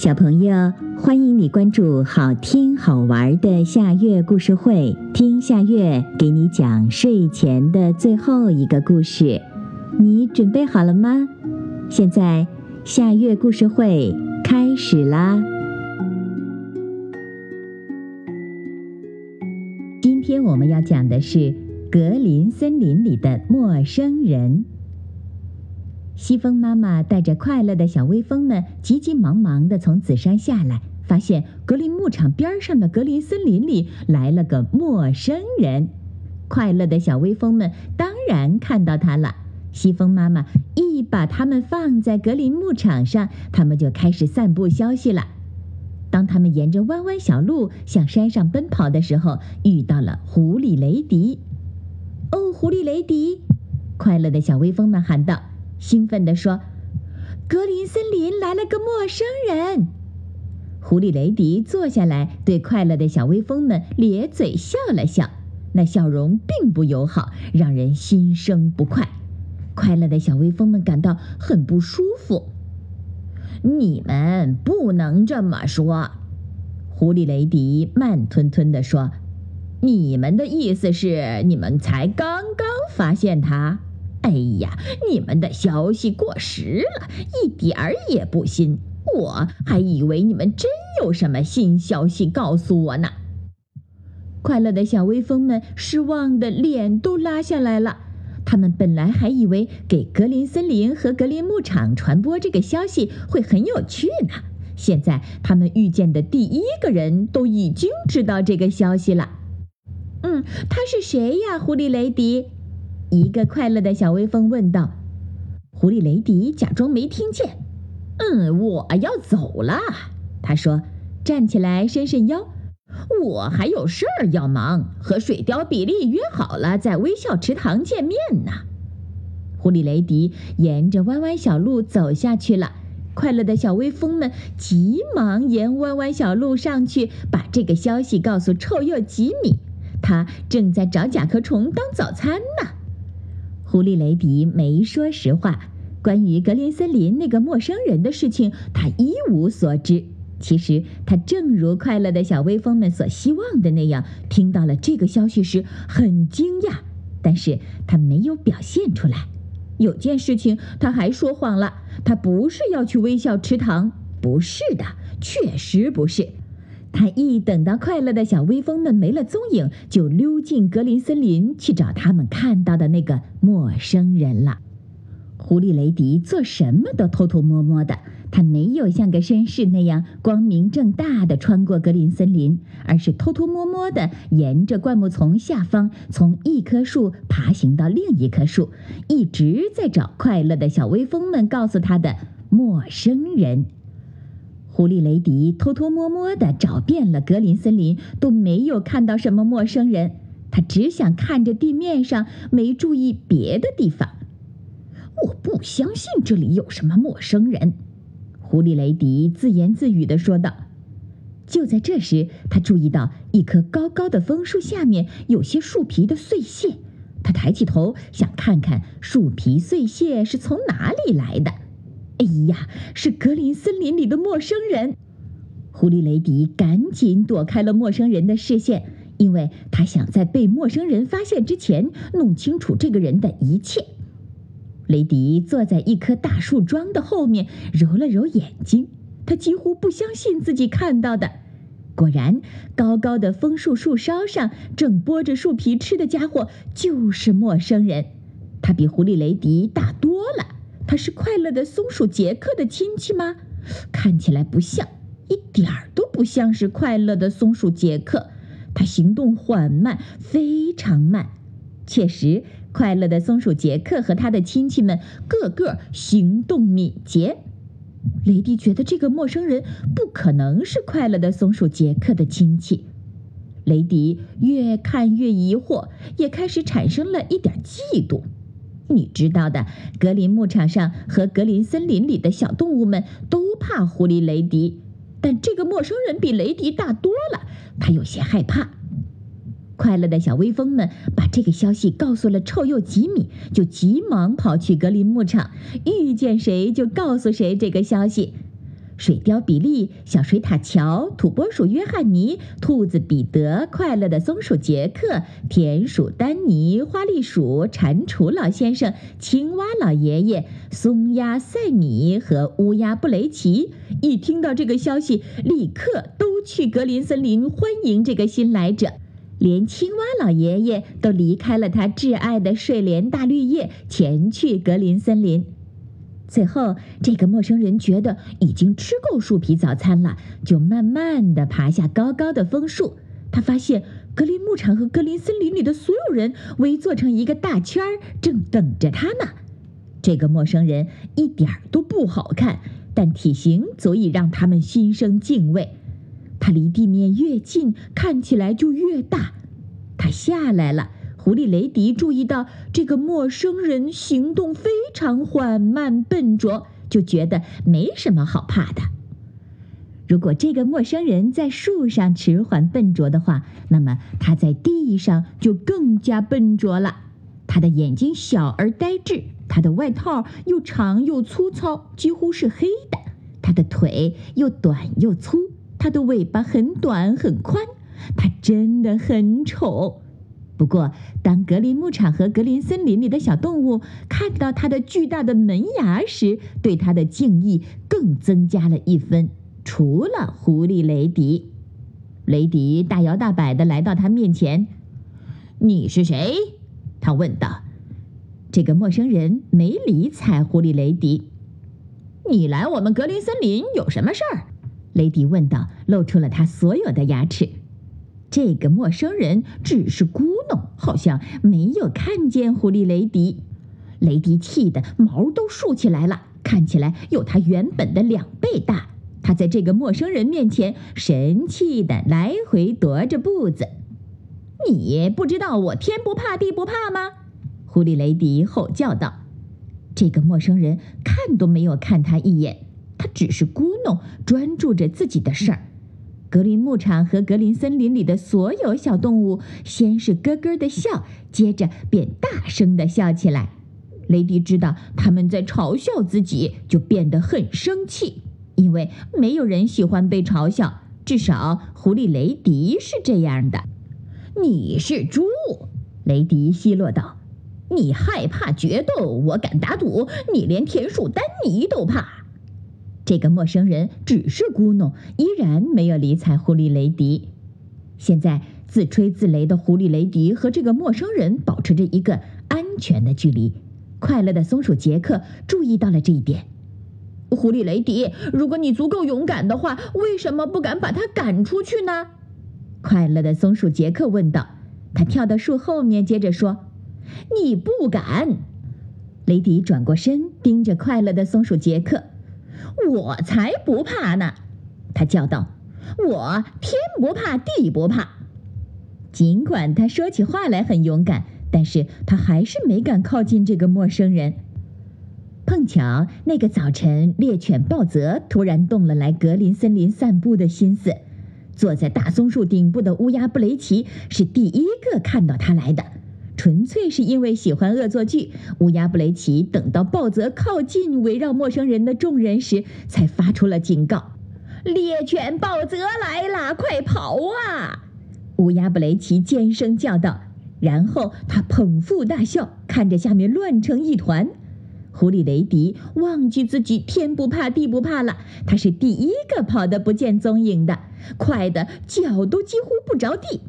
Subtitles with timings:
[0.00, 9.42] 小朋友，欢迎你关注好听好玩的夏月故事会，听夏月给你讲睡前的最后一个故事。
[9.98, 11.28] 你准备好了吗？
[11.90, 12.46] 现在
[12.82, 15.38] 夏月故事会开始啦！
[20.00, 21.54] 今天我们要讲的是
[21.92, 24.64] 格林森林里的陌生人。
[26.20, 35.88] 西风妈妈带着快乐的小微风们，急急忙忙地从紫山下来，发现格林牧场边上的格林森林里来了个陌生人。
[36.46, 39.34] 快乐的小微风们当然看到他了。
[39.72, 40.44] 西风妈妈
[40.74, 45.26] 一把他们放在格林牧场上，他们就开始散布消息了。
[46.10, 51.38] 当他们沿着弯弯小路向山上奔跑的时候，遇到了狐狸雷迪。
[52.30, 53.40] 哦，狐狸雷迪！
[53.96, 55.40] 快乐的小微风们喊道。
[55.80, 56.60] 兴奋地说
[57.48, 59.88] ：“格林森林来了个陌生人。”
[60.80, 65.30] 狐狸雷迪坐下来，对快乐的小微风们咧嘴笑了笑，
[65.72, 69.08] 那笑容并不友好，让人心生不快。
[69.74, 72.46] 快乐的小微风们感到很不舒服。
[73.62, 76.10] 你们不能这么说，
[76.88, 79.12] 狐狸雷迪慢吞吞地说
[79.80, 83.80] ：“你们的意思是，你们才刚刚发现他？”
[84.22, 84.78] 哎呀，
[85.10, 87.08] 你们的消息过时了，
[87.42, 88.78] 一点儿也不新。
[89.14, 90.70] 我还以为你们真
[91.02, 93.08] 有什么新消息告诉我呢。
[94.42, 97.98] 快乐的小微风们失望的脸都拉下来了。
[98.44, 104.34] 他们本来还以为给格林森林和格林牧场传播这个消息会很有趣呢。
[104.76, 109.30] 现在他们遇见的第一个人都已经知道这个消息了。
[110.22, 111.58] 嗯，他是谁呀？
[111.58, 112.46] 狐狸雷迪。
[113.10, 114.92] 一个快乐的小微风问道
[115.72, 117.58] ：“狐狸雷迪假装没听见。
[118.18, 119.80] ”“嗯，我要走了。”
[120.42, 120.82] 他说，
[121.24, 122.46] 站起来伸伸腰。
[123.22, 128.52] “我还有事儿要忙，和水貂比利约好了在微笑池塘见面呢。”
[129.58, 132.72] 狐狸雷迪沿着弯弯小路走下去了。
[133.12, 139.58] 快乐的小微风们急忙沿弯弯小路上去，把这个消息告诉臭鼬吉米。
[140.00, 142.70] 他正在找甲壳虫当早餐呢。
[143.70, 145.60] 狐狸雷迪没说实话，
[146.02, 150.06] 关于格林森林那个陌生人的事情，他一无所知。
[150.40, 156.78] 其实他正如快乐的小微风们所希望的那样，听到了这个消息时很惊讶，
[157.22, 159.28] 但是他没有表现出来。
[159.78, 164.84] 有件事情他还说谎了，他不是要去微笑池塘，不是的，
[165.20, 166.30] 确实不是。
[166.92, 174.58] 他 一等到快乐的小微风们没了踪影，就溜进格林森林去找他们看到的那个陌生人了。
[175.36, 177.98] 狐狸雷迪做什么都偷偷摸摸的，
[178.30, 188.68] 他没有像个绅士那样光明正大的穿过格林森林，而是偷偷摸摸的沿着灌木丛下方，从一棵树爬行到另一棵树，
[189.08, 192.16] 一直在找快乐的小微风们告诉他的
[192.50, 193.64] 陌生人。
[194.80, 200.12] 狐狸雷迪偷偷摸摸地找遍了格林森林，都没有看到什么陌生人。
[200.50, 204.16] 他只想看着地面上，没注意别的地方。
[205.22, 207.74] 我不相信这里有什么陌生人，
[208.40, 210.56] 狐狸雷迪自言自语地说道。
[211.46, 216.78] 就在这时，他注意到一棵高高的枫树下面有些树皮的碎屑。
[217.22, 221.52] 他抬起头，想看看树皮碎屑是从哪里来的。
[222.20, 224.94] 哎呀，是格林森林里的陌生人！
[225.72, 233.86] 狐狸雷迪赶紧躲开了陌生人的视线，因为他想在被陌生人发现之前弄清楚这个人的一切。
[234.86, 238.88] 雷迪坐在一棵大树桩的后面，揉了揉眼睛，
[239.24, 241.30] 他几乎不相信自己看到的。
[241.94, 242.42] 果然，
[242.76, 248.04] 高高的枫树树梢上正剥着树皮吃的家伙就是陌生人，
[248.60, 250.59] 他比狐狸雷迪大多了。
[250.90, 253.36] 他是快乐的松鼠杰克的亲戚吗？
[253.92, 254.88] 看起来不像，
[255.28, 258.30] 一点儿都不像是快乐的松鼠杰克。
[258.74, 261.28] 他行动缓慢，非常慢。
[261.86, 262.42] 确实，
[262.72, 264.98] 快乐的松鼠杰克和他的亲戚们
[265.28, 267.36] 个个行动敏捷。
[268.24, 269.62] 雷迪觉得这个陌生人
[269.94, 272.86] 不可能是快乐的松鼠杰克的亲戚。
[273.62, 278.22] 雷迪越看越疑惑，也开始产生了一点嫉妒。
[278.90, 279.66] 你知道的，
[279.98, 284.80] 格林牧场上和格林森林里的小动物们都怕狐狸雷迪，
[285.20, 287.46] 但这个陌生人比雷迪大多了，
[287.78, 288.70] 他有些害怕。
[289.76, 295.52] 快乐的小微风们把这个消息告诉了臭鼬吉米，就急忙跑去格林牧场，
[295.86, 298.34] 遇见谁就告诉谁这个消息。
[299.00, 313.70] 水貂比利、小水獭乔、土拨鼠约翰尼、兔子彼得、快乐的松鼠杰克、田鼠丹尼、花栗鼠、蟾蜍老先生、青蛙老爷爷、松鸭赛米和乌鸦布雷奇，
[314.02, 318.88] 一听到这个消息，立刻都去格林森林欢迎这个新来者。
[319.38, 325.46] 连青蛙老爷爷都离开了他挚爱的睡莲大绿叶，前去格林森林。
[326.30, 332.94] 最后，这个陌生人觉得已经吃够树皮早餐了，就慢慢地爬下高高的枫树。
[333.32, 333.82] 他发现
[334.14, 339.32] 格林牧场和格林森林里的所有人围坐成一个大圈儿，正等着他呢。
[340.02, 340.86] 这个陌生人
[341.16, 342.60] 一点儿都不好看，
[342.94, 345.70] 但体型足以让他们心生敬畏。
[346.38, 349.32] 他离地面越近，看起来就越大。
[349.98, 350.90] 他下来了。
[351.30, 358.82] 狐狸雷迪注意到这个陌生人行动非常缓慢笨拙，就觉得没什么好怕的。
[360.08, 366.96] 如果这个陌生人在树上迟缓笨拙的话，那么他在地上就更加笨拙了。
[367.46, 372.98] 他的眼睛小而呆滞，他的外套又长又粗糙，几乎是黑的。
[373.40, 375.38] 他的腿又短又粗，
[375.78, 377.64] 他的尾巴很短很宽，
[378.16, 380.02] 他真的很丑。
[380.60, 380.92] 不过，
[381.22, 383.80] 当格林牧场和格林森林里的小动物
[384.10, 389.30] 看到它的巨大的门牙时，对它的敬意更增加了一分。
[389.64, 391.50] 除了狐狸雷迪，
[392.26, 394.66] 雷迪大摇大摆地来到他面前。
[395.58, 396.34] “你是谁？”
[397.00, 397.62] 他问道。
[398.52, 401.22] 这个陌生人没理睬狐狸雷迪。
[402.30, 404.42] “你来我们格林森林有什么事儿？”
[404.92, 407.48] 雷迪问道，露出了他所有的牙齿。
[408.30, 410.22] 这个陌生人只是孤，
[410.80, 413.42] 好像没有看见狐狸雷迪。
[413.98, 418.88] 雷迪气得毛都竖起来了，看起来有他原本的两倍大。
[419.22, 423.68] 他在这个陌生人面前神气地来回踱着步子。
[424.66, 427.10] 你不知道我天不怕地不怕吗？
[427.66, 429.14] 狐狸雷迪吼叫道。
[429.94, 432.64] 这个陌生人看都没有看他一眼，
[432.96, 435.66] 他只是咕哝，专注着自己的事儿。
[436.30, 443.50] 格林牧场和格林森林里的所有小动物先是咯咯的笑，接着便大声的笑起来。
[444.06, 448.22] 雷迪知道他们在嘲笑自己，就变得很生气，
[448.54, 453.64] 因为没有人喜欢被嘲笑，至少狐狸雷迪是这样的。
[454.40, 455.24] 你是猪，
[456.04, 457.16] 雷迪奚落道。
[457.72, 462.19] 你害怕决斗，我敢打赌，你连田鼠丹尼都怕。
[463.10, 467.26] 这个陌生人只是咕哝，依然没有理睬狐狸雷迪。
[467.98, 473.52] 现在自吹自擂的狐狸雷迪和这个陌生人保持着一个安全的距离。
[473.98, 476.44] 快乐的松鼠杰克注意到了这一点。
[477.30, 482.06] 狐狸雷迪，如果你足够勇敢的话，为什么不敢把他赶出去呢？
[482.80, 484.46] 快乐的松鼠杰克问道。
[484.94, 486.58] 他跳到树后面，接着说
[487.42, 488.36] ：“你不敢。”
[489.26, 492.04] 雷迪转过身，盯着快乐的松鼠杰克。
[492.90, 494.34] 我才不怕呢！
[494.94, 495.46] 他叫道
[496.08, 498.08] ：“我天不怕地不怕。”
[499.12, 504.34] 尽管他说起话来很勇敢，但是他还是没敢靠近这个陌生人。
[505.46, 510.94] 碰巧那个早晨，猎犬鲍泽突然动了来格林森林散步的心思。
[511.56, 515.84] 坐在大松树顶部的乌鸦布雷奇是第一个看到他来的。
[516.40, 518.30] 纯粹是因为喜欢恶作剧，
[518.60, 524.12] 乌鸦布雷奇等到鲍泽靠近围绕陌生人的众人时，才发出了警告
[524.64, 527.84] ：“猎犬鲍泽来啦，快跑啊！”
[528.40, 530.22] 乌鸦布雷奇尖声叫道，
[530.60, 534.30] 然后他捧腹大笑，看着下面乱成一团。
[534.92, 538.16] 狐狸雷迪忘记自己天不怕地不怕了，
[538.46, 540.78] 他是第一个跑得不见踪影的，
[541.18, 543.42] 快的脚都几乎不着地。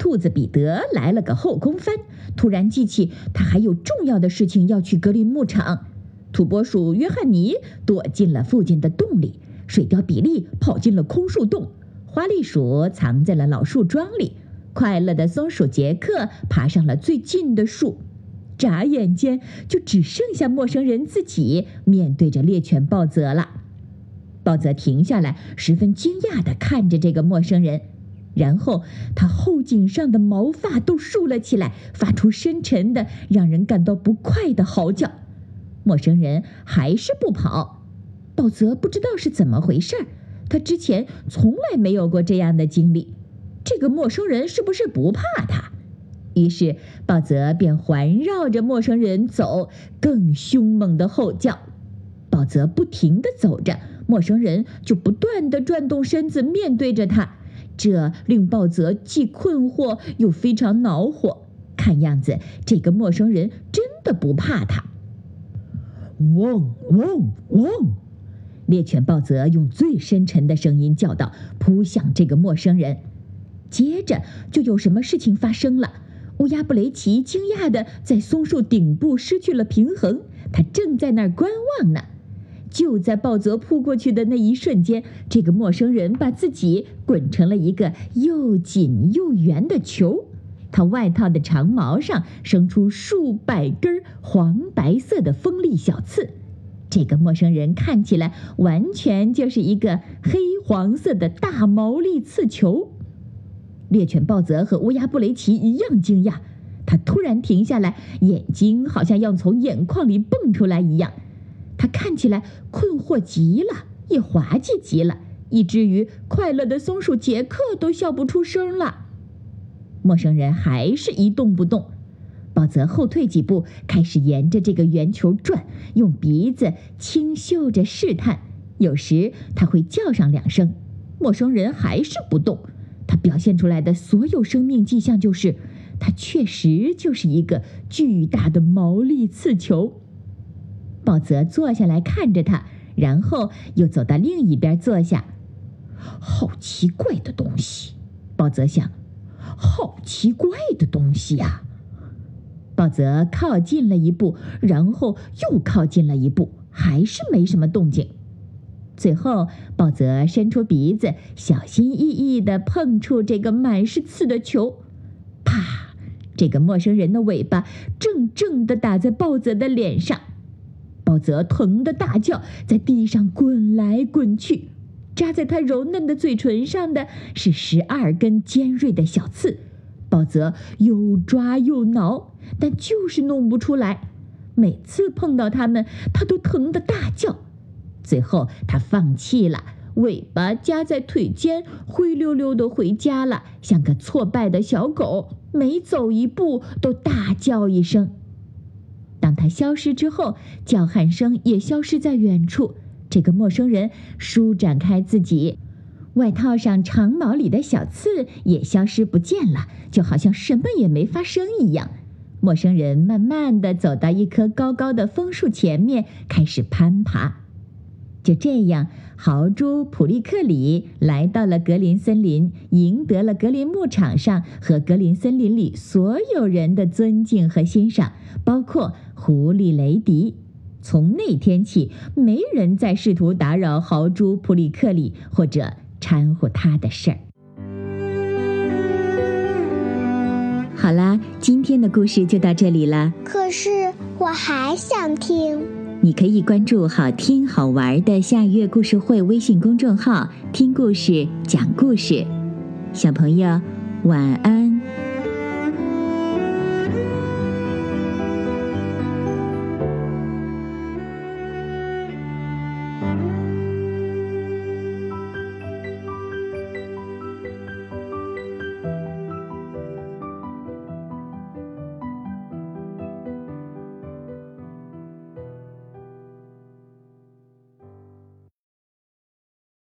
[0.00, 1.94] 兔子彼得来了个后空翻，
[2.34, 5.86] 突然记起他还有重要的事情要去格林牧场。
[6.32, 9.34] 土拨鼠约翰尼躲进了附近的洞里，
[9.66, 11.68] 水貂比利跑进了空树洞，
[12.06, 14.32] 花栗鼠藏在了老树桩里，
[14.72, 17.98] 快乐的松鼠杰克爬上了最近的树。
[18.56, 23.50] 眨眼间，就只剩下陌生人自己面对着猎犬鲍泽了。
[24.42, 27.82] 鲍泽停下来，十分惊讶地看着这个陌生人。
[28.34, 28.84] 然后，
[29.16, 35.10] 他后颈上的毛发都竖了起来，发出深沉的、让人感到不快的嚎叫。
[35.82, 37.82] 陌生人还是不跑。
[38.36, 40.06] 鲍泽不知道是怎么回事儿，
[40.48, 43.12] 他之前从来没有过这样的经历。
[43.64, 45.72] 这个陌生人是不是不怕他？
[46.34, 49.68] 于是，鲍泽便环绕着陌生人走，
[50.00, 51.58] 更凶猛的吼叫。
[52.30, 53.80] 鲍泽不停地走着。
[54.06, 57.36] 陌生人就不断地转动身子面对着他，
[57.80, 61.38] 这令鲍泽既困惑又非常恼火。
[61.78, 64.84] 看样子，这个陌生人真的不怕他。
[66.36, 67.72] 汪汪汪！
[68.66, 72.98] 猎犬鲍泽用最深沉的声音叫道，扑向这个陌生人。
[73.70, 74.20] 接着
[74.52, 75.90] 就有什么事情发生了。
[76.36, 80.20] 乌鸦布雷奇惊讶地在松树顶部失去了平衡，
[80.52, 82.02] 他正在那儿观望呢。
[82.70, 90.24] 就在鲍泽扑过去的那一瞬间，这个陌生人把自己滚成了一个又紧又圆的球。
[90.72, 96.30] 他外套的长毛上生出数百根黄白色的锋利小刺。
[96.88, 102.92] 这个陌生人看起来完全就是一个黑黄色的大毛利刺球。
[103.88, 106.34] 猎犬鲍泽和乌鸦布雷奇一样惊讶，
[106.86, 111.12] 他突然停下来，眼睛好像要从眼眶里蹦出来一样。
[111.80, 115.16] 他看起来困惑极了，也滑稽极了，
[115.48, 119.06] 以至于快乐的松鼠杰克都笑不出声了。
[120.02, 121.86] 陌生人还是一动不动。
[122.52, 128.40] 鲍泽后退几步，开始沿着这个圆球转，用鼻子轻嗅着试探。
[128.76, 130.74] 有时他会叫上两声，
[131.18, 132.58] 陌生人还是不动。
[133.06, 135.56] 他表现出来的所有生命迹象就是，
[135.98, 139.99] 他确实就是一个巨大的毛利刺球。
[141.04, 142.64] 鲍泽坐下来看着他，
[142.94, 145.24] 然后又走到另一边坐下。
[145.96, 147.94] 好奇怪的东西，
[148.36, 148.90] 鲍泽想。
[149.38, 151.62] 好奇怪的东西呀！
[152.74, 158.08] 鲍泽靠近了一步，然后又靠近了一步，还是没什么动静。
[158.96, 164.82] 最后，鲍泽伸出鼻子，小心翼翼地碰触这个满是刺的球。
[165.44, 165.94] 啪！
[166.36, 167.66] 这个陌生人的尾巴
[167.98, 170.20] 正正地打在鲍泽的脸上，
[171.10, 174.68] 鲍泽疼得大叫，在地上滚来滚去。
[175.16, 179.56] 扎在他柔嫩的嘴唇上的是十二根尖锐的小刺。
[180.08, 184.02] 鲍泽又抓又挠，但就是弄不出来。
[184.54, 187.38] 每次碰到它们，他都疼得大叫。
[188.04, 189.64] 最后，他放弃了，
[189.94, 198.10] 尾巴夹在腿间，灰溜溜的回家了，像个挫败的小狗，每走一步都大叫一声。
[199.20, 202.74] 当他消失之后，叫喊声也消失在远处。
[203.08, 205.58] 这个陌生人舒展开自己。
[206.14, 211.90] 外套上长毛里的小刺也消失不见了，就好像什么也没发生一样。
[212.40, 217.36] 陌生人慢慢的走到一棵高高的枫树前面，开始攀爬。
[218.22, 218.88] 就这样，
[219.22, 228.12] 豪猪普利克里来到了格林森林，赢得了格林牧场上和格林森林里所有人的尊敬和欣赏，
[228.44, 230.36] 包括狐狸雷迪。
[230.80, 235.74] 从那天起，没人再试图打扰豪猪普里克里或者。
[236.00, 237.18] 掺和他的事儿。
[240.74, 243.12] 好啦，今天的故事就到这里了。
[243.22, 245.60] 可是我还想听。
[246.02, 252.24] 你可以关注“好听好玩的下月故事会”微信公众号，听故事，讲故事。
[252.94, 253.60] 小朋友，
[254.04, 254.69] 晚安。